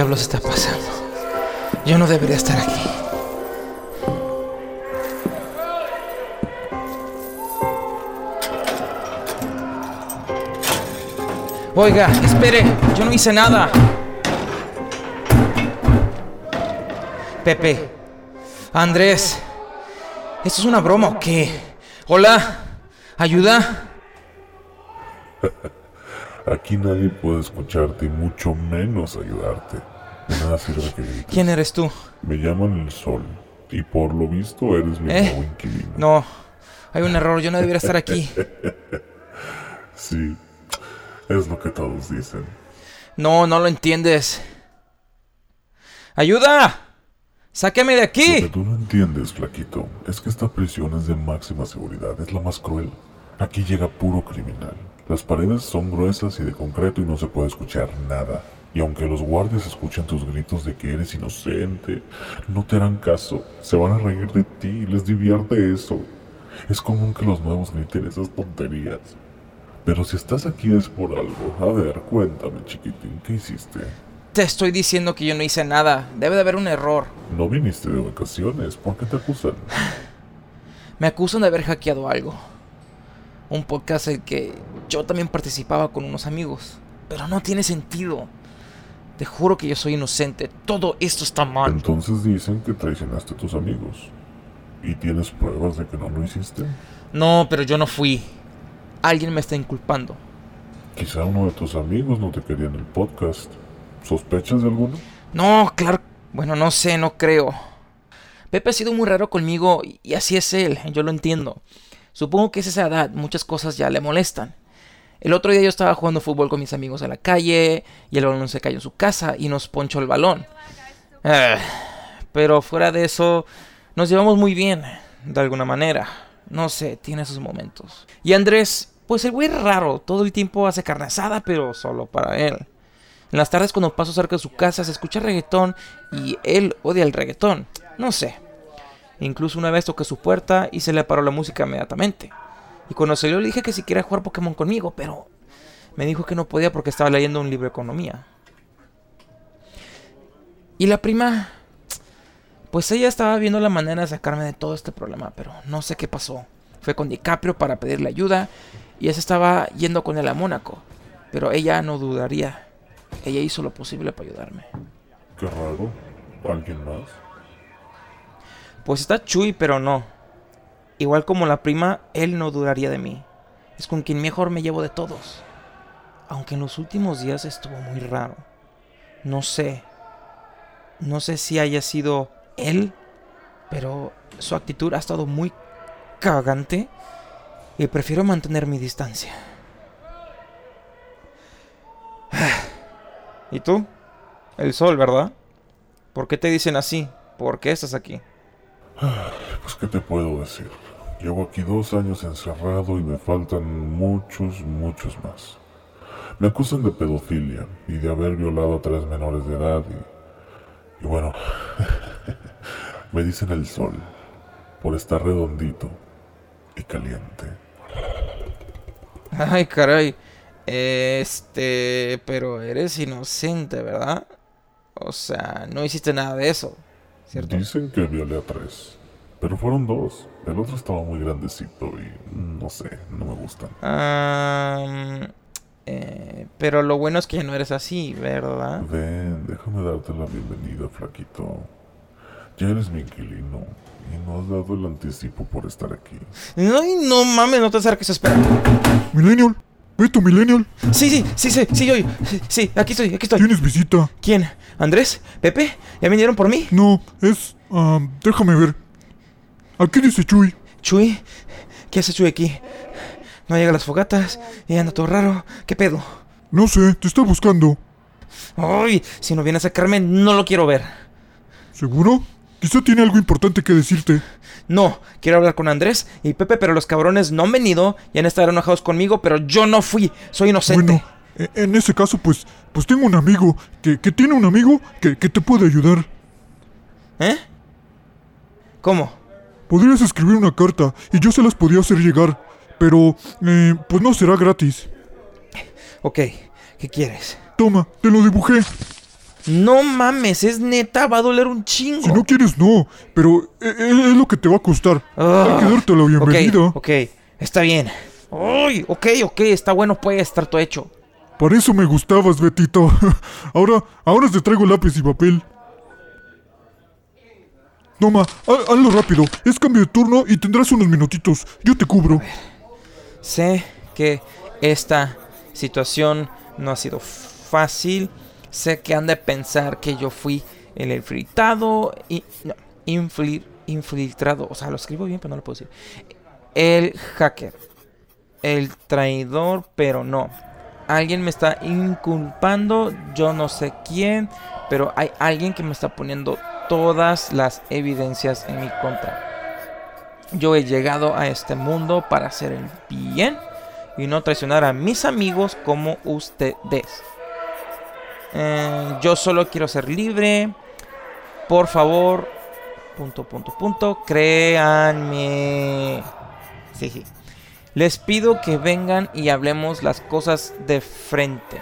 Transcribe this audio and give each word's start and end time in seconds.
¿Qué 0.00 0.04
diablos 0.04 0.22
está 0.22 0.40
pasando? 0.40 0.88
Yo 1.84 1.98
no 1.98 2.06
debería 2.06 2.36
estar 2.36 2.58
aquí. 2.58 2.80
Oiga, 11.74 12.08
espere, 12.24 12.64
yo 12.96 13.04
no 13.04 13.12
hice 13.12 13.30
nada. 13.30 13.68
Pepe, 17.44 17.90
Andrés, 18.72 19.38
¿esto 20.42 20.62
es 20.62 20.64
una 20.64 20.80
broma 20.80 21.08
o 21.08 21.20
qué? 21.20 21.60
Hola, 22.06 22.60
ayuda. 23.18 23.90
Aquí 26.46 26.76
nadie 26.78 27.10
puede 27.10 27.40
escucharte 27.40 28.06
y 28.06 28.08
mucho 28.08 28.54
menos 28.54 29.16
ayudarte. 29.16 29.99
¿Quién 31.30 31.48
eres 31.48 31.72
tú? 31.72 31.90
Me 32.22 32.36
llaman 32.36 32.80
el 32.80 32.90
sol 32.90 33.22
y 33.70 33.82
por 33.82 34.14
lo 34.14 34.28
visto 34.28 34.76
eres 34.76 35.00
mi 35.00 35.12
¿Eh? 35.12 35.22
nuevo 35.22 35.42
inquilino. 35.44 35.92
No, 35.96 36.24
hay 36.92 37.02
un 37.02 37.14
error, 37.16 37.40
yo 37.40 37.50
no 37.50 37.58
debería 37.58 37.78
estar 37.78 37.96
aquí. 37.96 38.28
Sí, 39.94 40.34
es 41.28 41.46
lo 41.46 41.58
que 41.60 41.68
todos 41.68 42.08
dicen. 42.08 42.46
No, 43.18 43.46
no 43.46 43.60
lo 43.60 43.66
entiendes. 43.66 44.40
¡Ayuda! 46.14 46.80
¡Sáqueme 47.52 47.94
de 47.96 48.06
Lo 48.06 48.12
que 48.12 48.22
aquí! 48.22 48.48
tú 48.48 48.64
no 48.64 48.76
entiendes, 48.76 49.34
flaquito, 49.34 49.86
es 50.08 50.22
que 50.22 50.30
esta 50.30 50.48
prisión 50.48 50.96
es 50.98 51.06
de 51.06 51.14
máxima 51.14 51.66
seguridad, 51.66 52.18
es 52.18 52.32
la 52.32 52.40
más 52.40 52.58
cruel. 52.58 52.90
Aquí 53.38 53.62
llega 53.62 53.88
puro 53.88 54.24
criminal. 54.24 54.74
Las 55.06 55.22
paredes 55.22 55.62
son 55.64 55.90
gruesas 55.90 56.40
y 56.40 56.44
de 56.44 56.52
concreto 56.52 57.02
y 57.02 57.04
no 57.04 57.18
se 57.18 57.26
puede 57.26 57.48
escuchar 57.48 57.90
nada. 58.08 58.42
Y 58.72 58.80
aunque 58.80 59.06
los 59.06 59.20
guardias 59.20 59.66
escuchen 59.66 60.06
tus 60.06 60.24
gritos 60.24 60.64
de 60.64 60.76
que 60.76 60.92
eres 60.92 61.14
inocente, 61.14 62.02
no 62.48 62.64
te 62.64 62.76
harán 62.76 62.96
caso. 62.98 63.44
Se 63.62 63.76
van 63.76 63.92
a 63.92 63.98
reír 63.98 64.30
de 64.32 64.44
ti, 64.44 64.86
les 64.86 65.04
divierte 65.04 65.72
eso. 65.72 66.00
Es 66.68 66.80
común 66.80 67.12
que 67.12 67.24
los 67.24 67.40
nuevos 67.40 67.72
griten 67.72 68.06
esas 68.06 68.30
tonterías. 68.30 69.00
Pero 69.84 70.04
si 70.04 70.16
estás 70.16 70.46
aquí 70.46 70.72
es 70.72 70.88
por 70.88 71.10
algo. 71.18 71.56
A 71.58 71.66
ver, 71.72 72.00
cuéntame, 72.02 72.64
chiquitín, 72.64 73.20
¿qué 73.24 73.34
hiciste? 73.34 73.80
Te 74.32 74.42
estoy 74.42 74.70
diciendo 74.70 75.16
que 75.16 75.24
yo 75.24 75.34
no 75.34 75.42
hice 75.42 75.64
nada. 75.64 76.08
Debe 76.16 76.36
de 76.36 76.42
haber 76.42 76.54
un 76.54 76.68
error. 76.68 77.06
No 77.36 77.48
viniste 77.48 77.90
de 77.90 78.00
vacaciones, 78.00 78.76
¿por 78.76 78.96
qué 78.96 79.06
te 79.06 79.16
acusan? 79.16 79.54
Me 81.00 81.08
acusan 81.08 81.40
de 81.40 81.48
haber 81.48 81.62
hackeado 81.64 82.08
algo. 82.08 82.34
Un 83.48 83.64
podcast 83.64 84.06
en 84.06 84.14
el 84.14 84.22
que 84.22 84.52
yo 84.88 85.04
también 85.04 85.26
participaba 85.26 85.88
con 85.88 86.04
unos 86.04 86.26
amigos. 86.26 86.78
Pero 87.08 87.26
no 87.26 87.40
tiene 87.40 87.64
sentido. 87.64 88.28
Te 89.20 89.26
juro 89.26 89.58
que 89.58 89.68
yo 89.68 89.76
soy 89.76 89.92
inocente. 89.96 90.48
Todo 90.64 90.96
esto 90.98 91.24
está 91.24 91.44
mal. 91.44 91.70
Entonces 91.70 92.24
dicen 92.24 92.62
que 92.62 92.72
traicionaste 92.72 93.34
a 93.34 93.36
tus 93.36 93.52
amigos. 93.52 94.08
¿Y 94.82 94.94
tienes 94.94 95.30
pruebas 95.30 95.76
de 95.76 95.86
que 95.86 95.98
no 95.98 96.08
lo 96.08 96.24
hiciste? 96.24 96.64
No, 97.12 97.46
pero 97.50 97.62
yo 97.62 97.76
no 97.76 97.86
fui. 97.86 98.22
Alguien 99.02 99.34
me 99.34 99.40
está 99.40 99.56
inculpando. 99.56 100.16
Quizá 100.96 101.22
uno 101.26 101.44
de 101.44 101.50
tus 101.50 101.74
amigos 101.74 102.18
no 102.18 102.30
te 102.30 102.40
quería 102.40 102.68
en 102.68 102.76
el 102.76 102.84
podcast. 102.84 103.52
¿Sospechas 104.04 104.62
de 104.62 104.68
alguno? 104.68 104.96
No, 105.34 105.70
claro. 105.76 106.00
Bueno, 106.32 106.56
no 106.56 106.70
sé, 106.70 106.96
no 106.96 107.18
creo. 107.18 107.52
Pepe 108.48 108.70
ha 108.70 108.72
sido 108.72 108.94
muy 108.94 109.06
raro 109.06 109.28
conmigo 109.28 109.82
y- 109.84 110.00
y 110.02 110.14
así 110.14 110.38
es 110.38 110.54
él, 110.54 110.78
yo 110.94 111.02
lo 111.02 111.10
entiendo. 111.10 111.60
Supongo 112.14 112.50
que 112.52 112.60
es 112.60 112.66
esa 112.68 112.86
edad, 112.86 113.10
muchas 113.10 113.44
cosas 113.44 113.76
ya 113.76 113.90
le 113.90 114.00
molestan. 114.00 114.54
El 115.20 115.34
otro 115.34 115.52
día 115.52 115.60
yo 115.60 115.68
estaba 115.68 115.94
jugando 115.94 116.20
fútbol 116.20 116.48
con 116.48 116.60
mis 116.60 116.72
amigos 116.72 117.02
en 117.02 117.10
la 117.10 117.18
calle 117.18 117.84
y 118.10 118.18
el 118.18 118.26
balón 118.26 118.48
se 118.48 118.60
cayó 118.60 118.76
en 118.76 118.80
su 118.80 118.94
casa 118.94 119.34
y 119.38 119.48
nos 119.48 119.68
ponchó 119.68 119.98
el 119.98 120.06
balón. 120.06 120.46
Ah, 121.22 121.58
pero 122.32 122.62
fuera 122.62 122.90
de 122.90 123.04
eso, 123.04 123.44
nos 123.94 124.08
llevamos 124.08 124.38
muy 124.38 124.54
bien, 124.54 124.82
de 125.24 125.40
alguna 125.40 125.66
manera. 125.66 126.08
No 126.48 126.70
sé, 126.70 126.96
tiene 126.96 127.26
sus 127.26 127.38
momentos. 127.38 128.06
Y 128.22 128.32
Andrés, 128.32 128.92
pues 129.06 129.24
el 129.26 129.32
güey 129.32 129.48
es 129.48 129.62
raro, 129.62 129.98
todo 129.98 130.24
el 130.24 130.32
tiempo 130.32 130.66
hace 130.66 130.82
carne 130.82 131.04
asada, 131.04 131.40
pero 131.40 131.74
solo 131.74 132.06
para 132.06 132.38
él. 132.38 132.66
En 133.32 133.38
las 133.38 133.50
tardes 133.50 133.72
cuando 133.72 133.94
paso 133.94 134.12
cerca 134.12 134.36
de 134.36 134.40
su 134.40 134.50
casa 134.50 134.82
se 134.84 134.90
escucha 134.90 135.20
reggaetón 135.20 135.76
y 136.12 136.38
él 136.42 136.76
odia 136.82 137.02
el 137.02 137.12
reggaetón. 137.12 137.66
No 137.98 138.10
sé. 138.10 138.36
Incluso 139.20 139.58
una 139.58 139.70
vez 139.70 139.84
toqué 139.84 140.04
su 140.04 140.16
puerta 140.16 140.68
y 140.72 140.80
se 140.80 140.94
le 140.94 141.04
paró 141.04 141.22
la 141.22 141.30
música 141.30 141.64
inmediatamente. 141.64 142.30
Y 142.90 142.94
cuando 142.94 143.14
salió 143.16 143.40
le 143.40 143.46
dije 143.46 143.62
que 143.62 143.72
si 143.72 143.84
quería 143.84 144.02
jugar 144.02 144.22
Pokémon 144.22 144.52
conmigo, 144.52 144.90
pero 144.90 145.28
me 145.96 146.04
dijo 146.06 146.26
que 146.26 146.34
no 146.34 146.46
podía 146.46 146.72
porque 146.72 146.90
estaba 146.90 147.08
leyendo 147.08 147.40
un 147.40 147.48
libro 147.48 147.64
de 147.64 147.70
economía. 147.70 148.26
Y 150.76 150.86
la 150.86 150.98
prima, 150.98 151.50
pues 152.72 152.90
ella 152.90 153.06
estaba 153.06 153.36
viendo 153.38 153.60
la 153.60 153.68
manera 153.68 154.02
de 154.02 154.08
sacarme 154.08 154.44
de 154.44 154.52
todo 154.52 154.74
este 154.74 154.90
problema, 154.92 155.32
pero 155.36 155.52
no 155.66 155.82
sé 155.82 155.94
qué 155.96 156.08
pasó. 156.08 156.46
Fue 156.80 156.94
con 156.96 157.08
DiCaprio 157.08 157.56
para 157.56 157.76
pedirle 157.76 158.08
ayuda 158.08 158.48
y 158.98 159.04
ella 159.04 159.14
se 159.14 159.20
estaba 159.20 159.66
yendo 159.68 160.02
con 160.02 160.18
él 160.18 160.26
a 160.26 160.34
Mónaco, 160.34 160.82
pero 161.30 161.52
ella 161.52 161.82
no 161.82 161.96
dudaría. 161.98 162.66
Ella 163.24 163.40
hizo 163.40 163.62
lo 163.62 163.70
posible 163.72 164.12
para 164.12 164.30
ayudarme. 164.30 164.64
Qué 165.38 165.46
raro. 165.46 165.90
¿Alguien 166.48 166.84
más? 166.84 167.08
Pues 168.84 169.02
está 169.02 169.22
Chuy, 169.22 169.52
pero 169.52 169.78
no. 169.78 170.02
Igual 171.00 171.24
como 171.24 171.46
la 171.46 171.62
prima, 171.62 172.00
él 172.12 172.36
no 172.38 172.50
dudaría 172.50 172.90
de 172.90 172.98
mí. 172.98 173.24
Es 173.78 173.86
con 173.86 174.02
quien 174.02 174.20
mejor 174.20 174.50
me 174.50 174.60
llevo 174.60 174.82
de 174.82 174.90
todos. 174.90 175.42
Aunque 176.28 176.56
en 176.56 176.60
los 176.60 176.76
últimos 176.76 177.22
días 177.22 177.46
estuvo 177.46 177.74
muy 177.78 178.00
raro. 178.00 178.36
No 179.24 179.40
sé. 179.40 179.82
No 180.98 181.20
sé 181.20 181.38
si 181.38 181.58
haya 181.58 181.80
sido 181.80 182.28
él, 182.58 182.92
pero 183.70 184.12
su 184.38 184.54
actitud 184.54 184.92
ha 184.92 184.98
estado 184.98 185.24
muy 185.24 185.54
cagante 186.18 186.90
y 187.78 187.86
prefiero 187.86 188.22
mantener 188.22 188.66
mi 188.66 188.76
distancia. 188.76 189.32
¿Y 193.50 193.60
tú? 193.60 193.86
El 194.58 194.74
sol, 194.74 194.98
¿verdad? 194.98 195.32
¿Por 196.12 196.28
qué 196.28 196.36
te 196.36 196.48
dicen 196.48 196.76
así? 196.76 197.08
¿Por 197.38 197.58
qué 197.58 197.70
estás 197.70 197.94
aquí? 197.94 198.20
Pues, 199.62 199.74
¿qué 199.74 199.86
te 199.86 200.00
puedo 200.00 200.40
decir? 200.40 200.70
Llevo 201.22 201.42
aquí 201.44 201.62
dos 201.62 201.92
años 201.92 202.24
encerrado 202.24 202.98
y 202.98 203.02
me 203.02 203.18
faltan 203.18 203.64
muchos, 203.90 204.60
muchos 204.62 205.22
más. 205.22 205.58
Me 206.38 206.48
acusan 206.48 206.82
de 206.82 206.90
pedofilia 206.90 207.66
y 207.86 207.98
de 207.98 208.10
haber 208.10 208.36
violado 208.36 208.76
a 208.76 208.82
tres 208.82 209.04
menores 209.06 209.46
de 209.46 209.56
edad 209.56 209.84
y... 209.90 211.04
Y 211.04 211.06
bueno, 211.06 211.32
me 213.12 213.22
dicen 213.22 213.50
el 213.52 213.66
sol 213.66 213.94
por 214.82 214.94
estar 214.94 215.22
redondito 215.22 215.90
y 216.76 216.82
caliente. 216.82 217.46
Ay, 219.30 219.66
caray. 219.66 220.14
Este, 220.66 222.20
pero 222.24 222.62
eres 222.62 222.98
inocente, 222.98 223.82
¿verdad? 223.82 224.26
O 224.94 225.12
sea, 225.12 225.66
no 225.72 225.84
hiciste 225.84 226.12
nada 226.12 226.36
de 226.36 226.48
eso, 226.48 226.76
¿cierto? 227.26 227.56
Dicen 227.56 227.90
que 227.90 228.02
violé 228.02 228.38
a 228.38 228.42
tres, 228.42 228.98
pero 229.40 229.56
fueron 229.56 229.86
dos. 229.86 230.28
El 230.46 230.58
otro 230.58 230.76
estaba 230.76 231.02
muy 231.02 231.18
grandecito 231.20 231.86
y 231.86 232.36
no 232.36 232.68
sé, 232.70 232.98
no 233.10 233.24
me 233.26 233.34
gustan. 233.34 233.68
Am, 233.82 235.28
eh, 235.86 236.46
pero 236.58 236.82
lo 236.82 236.98
bueno 236.98 237.18
es 237.18 237.26
que 237.26 237.38
ya 237.38 237.42
no 237.42 237.54
eres 237.54 237.70
así, 237.72 238.14
¿verdad? 238.14 238.82
Ven, 238.90 239.46
déjame 239.46 239.82
darte 239.82 240.12
la 240.12 240.26
bienvenida, 240.26 240.88
flaquito. 240.88 241.58
Ya 242.58 242.68
eres 242.68 242.90
mi 242.90 243.00
inquilino 243.00 243.64
y 244.12 244.28
no 244.28 244.40
has 244.40 244.48
dado 244.48 244.74
el 244.74 244.84
anticipo 244.86 245.44
por 245.44 245.66
estar 245.66 245.92
aquí. 245.92 246.16
Ay, 246.56 246.96
no 247.02 247.24
mames, 247.24 247.60
no 247.60 247.70
te 247.70 247.78
acerques, 247.78 248.10
espera. 248.10 248.36
Millennial, 249.12 249.56
Beto 249.96 250.20
Millennial, 250.20 250.66
Sí, 250.92 251.08
sí, 251.10 251.24
sí, 251.36 251.50
sí, 251.50 251.66
sí, 251.72 251.86
yo, 251.86 251.94
sí, 252.24 252.40
sí, 252.48 252.70
aquí 252.74 252.92
estoy, 252.92 253.14
aquí 253.14 253.24
estoy. 253.24 253.38
tienes 253.38 253.60
visita. 253.60 254.10
¿Quién? 254.20 254.46
¿Andrés? 254.78 255.20
¿Pepe? 255.40 255.72
¿Ya 256.02 256.08
vinieron 256.08 256.36
por 256.36 256.48
mí? 256.48 256.66
No, 256.70 257.00
es... 257.22 257.56
ah, 257.70 257.98
déjame 258.22 258.54
ver. 258.54 258.74
Aquí 259.80 260.00
dice 260.00 260.24
Chuy. 260.24 260.54
Chuy, 260.82 261.18
¿qué 261.90 262.00
hace 262.00 262.12
Chuy 262.12 262.26
aquí? 262.26 262.58
No 263.48 263.56
llega 263.56 263.70
a 263.70 263.72
las 263.72 263.84
fogatas 263.84 264.38
y 264.68 264.76
anda 264.76 264.92
todo 264.92 265.06
raro. 265.06 265.44
¿Qué 265.66 265.74
pedo? 265.74 266.02
No 266.50 266.68
sé, 266.68 266.94
te 266.94 267.08
está 267.08 267.22
buscando. 267.22 267.78
Ay, 268.56 269.02
si 269.20 269.34
no 269.34 269.42
viene 269.42 269.56
a 269.56 269.60
sacarme, 269.60 269.98
no 269.98 270.34
lo 270.34 270.44
quiero 270.44 270.66
ver. 270.66 270.82
¿Seguro? 271.72 272.22
Quizá 272.60 272.82
tiene 272.82 273.00
algo 273.00 273.16
importante 273.16 273.62
que 273.62 273.72
decirte. 273.72 274.20
No, 274.68 275.00
quiero 275.22 275.38
hablar 275.38 275.54
con 275.54 275.66
Andrés 275.66 276.06
y 276.22 276.34
Pepe, 276.34 276.58
pero 276.58 276.74
los 276.74 276.86
cabrones 276.86 277.32
no 277.32 277.44
han 277.44 277.52
venido 277.52 277.96
y 278.12 278.18
han 278.18 278.26
estado 278.26 278.50
enojados 278.50 278.82
conmigo, 278.82 279.22
pero 279.22 279.38
yo 279.38 279.66
no 279.66 279.80
fui, 279.80 280.12
soy 280.30 280.50
inocente. 280.50 280.92
Bueno, 280.92 281.50
e- 281.54 281.62
en 281.62 281.74
ese 281.74 281.94
caso, 281.94 282.18
pues, 282.18 282.46
pues 282.72 282.86
tengo 282.86 283.06
un 283.06 283.14
amigo 283.14 283.56
que, 283.80 283.98
que 283.98 284.12
tiene 284.12 284.34
un 284.34 284.44
amigo 284.44 284.78
que, 285.00 285.16
que 285.16 285.30
te 285.30 285.40
puede 285.40 285.66
ayudar. 285.66 286.06
¿Eh? 287.18 287.36
¿Cómo? 288.82 289.19
Podrías 289.70 290.00
escribir 290.00 290.34
una 290.34 290.52
carta 290.52 290.92
y 291.12 291.20
yo 291.20 291.30
se 291.30 291.42
las 291.44 291.54
podría 291.54 291.78
hacer 291.78 291.96
llegar. 291.98 292.36
Pero, 292.76 293.14
eh, 293.46 293.74
pues 293.88 294.02
no 294.02 294.12
será 294.12 294.34
gratis. 294.36 294.88
Ok, 296.02 296.18
¿qué 296.76 296.88
quieres? 296.88 297.38
Toma, 297.56 297.86
te 298.00 298.10
lo 298.10 298.20
dibujé. 298.20 298.60
No 299.46 299.84
mames, 299.84 300.42
es 300.42 300.58
neta, 300.58 301.06
va 301.06 301.18
a 301.18 301.22
doler 301.22 301.46
un 301.46 301.64
chingo. 301.64 302.02
Si 302.02 302.12
no 302.12 302.24
quieres, 302.24 302.58
no. 302.58 302.88
Pero 303.14 303.48
e- 303.60 303.68
e- 303.68 304.10
es, 304.10 304.16
lo 304.16 304.26
que 304.26 304.36
te 304.36 304.48
va 304.48 304.56
a 304.56 304.60
costar. 304.60 305.04
Ah, 305.16 305.46
Hay 305.58 305.64
que 305.64 305.70
darte 305.72 305.94
la 305.94 306.04
bienvenida. 306.04 306.60
Ok, 306.66 306.76
ok, 306.76 306.88
está 307.38 307.60
bien. 307.60 307.88
Uy, 308.30 308.84
ok, 308.88 309.06
ok, 309.24 309.40
está 309.42 309.72
bueno, 309.72 310.00
puede 310.00 310.20
estar 310.20 310.46
todo 310.46 310.60
hecho. 310.60 310.90
Para 311.38 311.56
eso 311.56 311.72
me 311.72 311.84
gustabas, 311.84 312.40
Betito. 312.40 312.90
ahora, 313.54 313.84
ahora 314.04 314.28
te 314.28 314.40
traigo 314.40 314.66
lápiz 314.66 314.96
y 314.96 315.02
papel. 315.02 315.40
Toma, 318.00 318.22
ha- 318.22 318.72
hazlo 318.72 318.90
rápido. 318.90 319.24
Es 319.44 319.58
cambio 319.58 319.82
de 319.82 319.86
turno 319.88 320.24
y 320.26 320.36
tendrás 320.38 320.72
unos 320.72 320.88
minutitos. 320.88 321.46
Yo 321.62 321.76
te 321.76 321.84
cubro. 321.84 322.20
Sé 323.20 323.64
que 323.94 324.22
esta 324.62 325.16
situación 325.52 326.28
no 326.56 326.70
ha 326.70 326.76
sido 326.76 326.98
fácil. 327.00 328.08
Sé 328.50 328.80
que 328.80 328.94
han 328.94 329.06
de 329.06 329.16
pensar 329.16 329.78
que 329.80 329.96
yo 329.96 330.10
fui 330.10 330.42
el 330.74 330.92
infiltrado 330.92 331.94
y 332.08 332.24
no, 332.44 332.54
infiltrado, 333.66 334.48
o 334.50 334.54
sea, 334.54 334.70
lo 334.70 334.76
escribo 334.76 335.04
bien, 335.04 335.20
pero 335.20 335.30
no 335.30 335.36
lo 335.36 335.44
puedo 335.44 335.54
decir. 335.60 335.68
El 336.54 336.98
hacker, 337.16 337.52
el 338.42 338.74
traidor, 338.88 339.68
pero 339.76 340.02
no. 340.02 340.30
Alguien 340.88 341.22
me 341.22 341.30
está 341.30 341.58
inculpando, 341.62 342.92
yo 343.14 343.32
no 343.32 343.48
sé 343.48 343.72
quién, 343.86 344.28
pero 344.68 344.92
hay 344.96 345.12
alguien 345.20 345.52
que 345.54 345.62
me 345.62 345.70
está 345.72 345.94
poniendo 345.94 346.36
todas 346.70 347.32
las 347.32 347.62
evidencias 347.68 348.46
en 348.48 348.60
mi 348.60 348.68
contra. 348.80 349.26
Yo 350.30 350.54
he 350.54 350.62
llegado 350.62 351.16
a 351.16 351.26
este 351.26 351.56
mundo 351.56 352.04
para 352.08 352.28
hacer 352.28 352.52
el 352.52 352.70
bien 352.88 353.36
y 353.98 354.06
no 354.06 354.22
traicionar 354.22 354.62
a 354.62 354.72
mis 354.72 355.04
amigos 355.04 355.56
como 355.64 355.98
ustedes. 356.04 357.02
Eh, 358.32 358.98
yo 359.00 359.16
solo 359.16 359.48
quiero 359.48 359.66
ser 359.66 359.88
libre. 359.88 360.54
Por 361.48 361.66
favor, 361.66 362.28
punto, 362.96 363.24
punto, 363.24 363.52
punto, 363.58 364.04
créanme. 364.06 366.04
Sí, 366.74 366.88
sí. 366.88 367.04
Les 367.74 367.98
pido 367.98 368.40
que 368.40 368.58
vengan 368.58 369.10
y 369.12 369.30
hablemos 369.30 369.82
las 369.82 370.00
cosas 370.00 370.54
de 370.68 370.80
frente. 370.80 371.60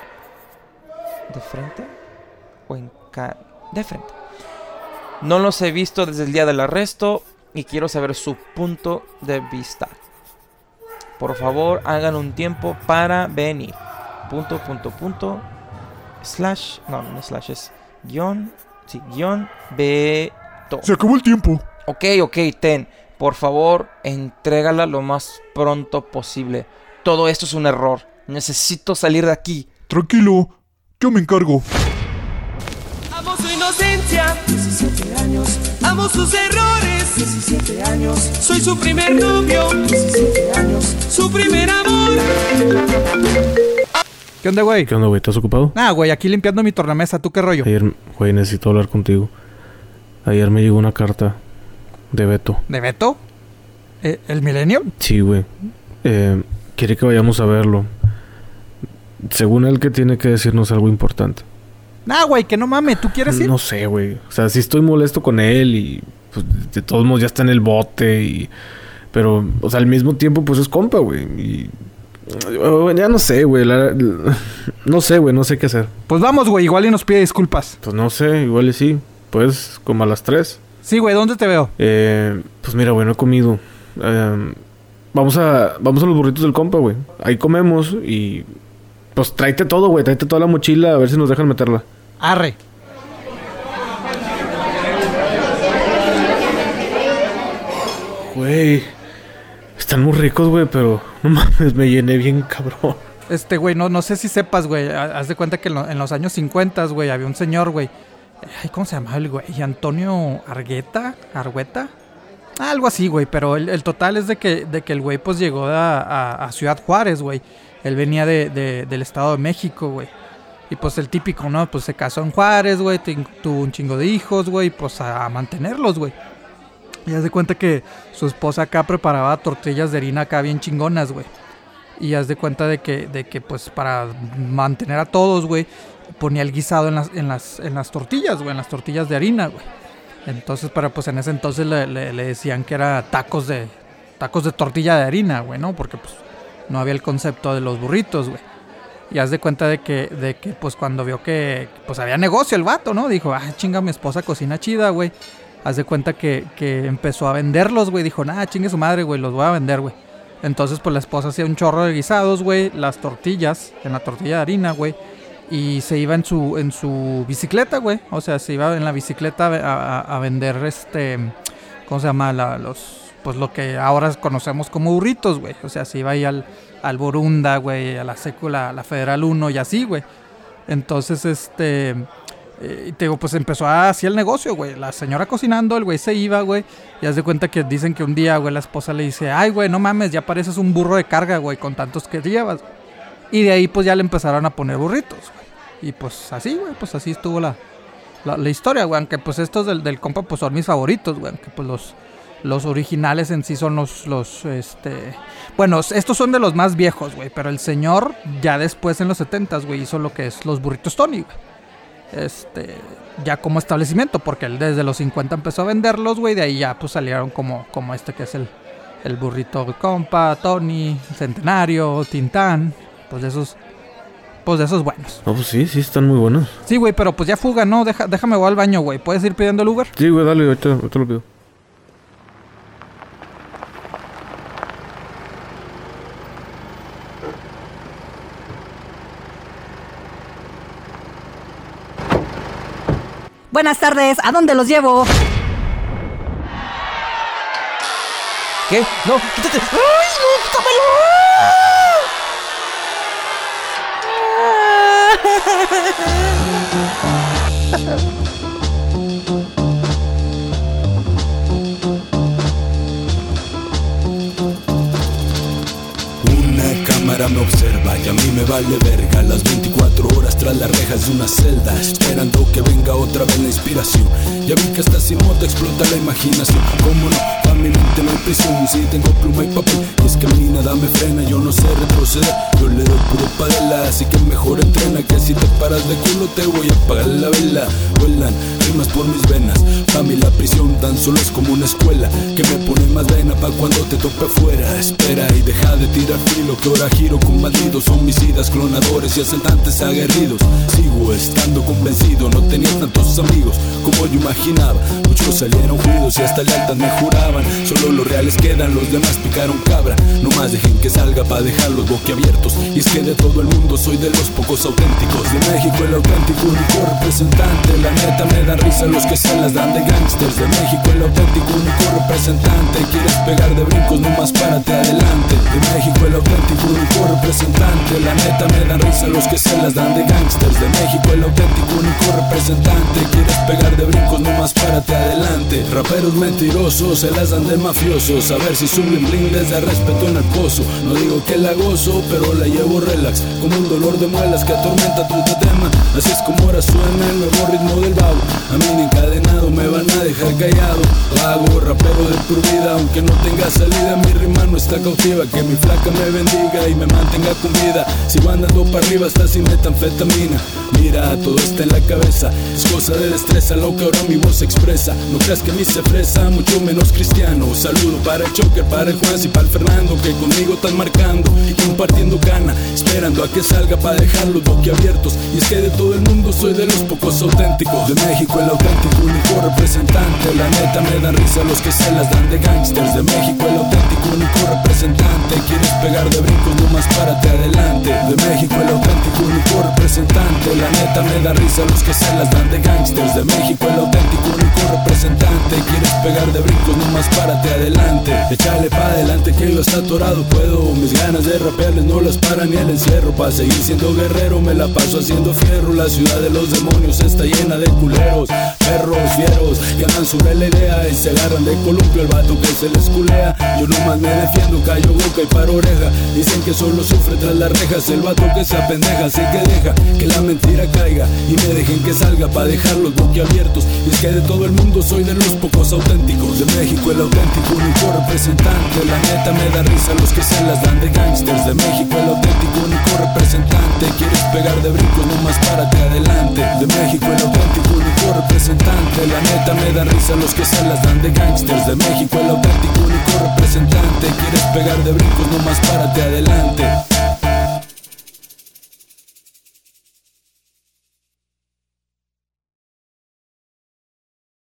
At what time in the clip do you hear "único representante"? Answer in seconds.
316.48-317.76, 321.54-322.78, 326.68-328.00, 331.78-333.00, 379.02-380.17, 384.12-385.34, 389.24-390.56, 394.34-395.56, 427.54-428.84, 432.64-433.84, 437.76-439.06, 442.80-444.06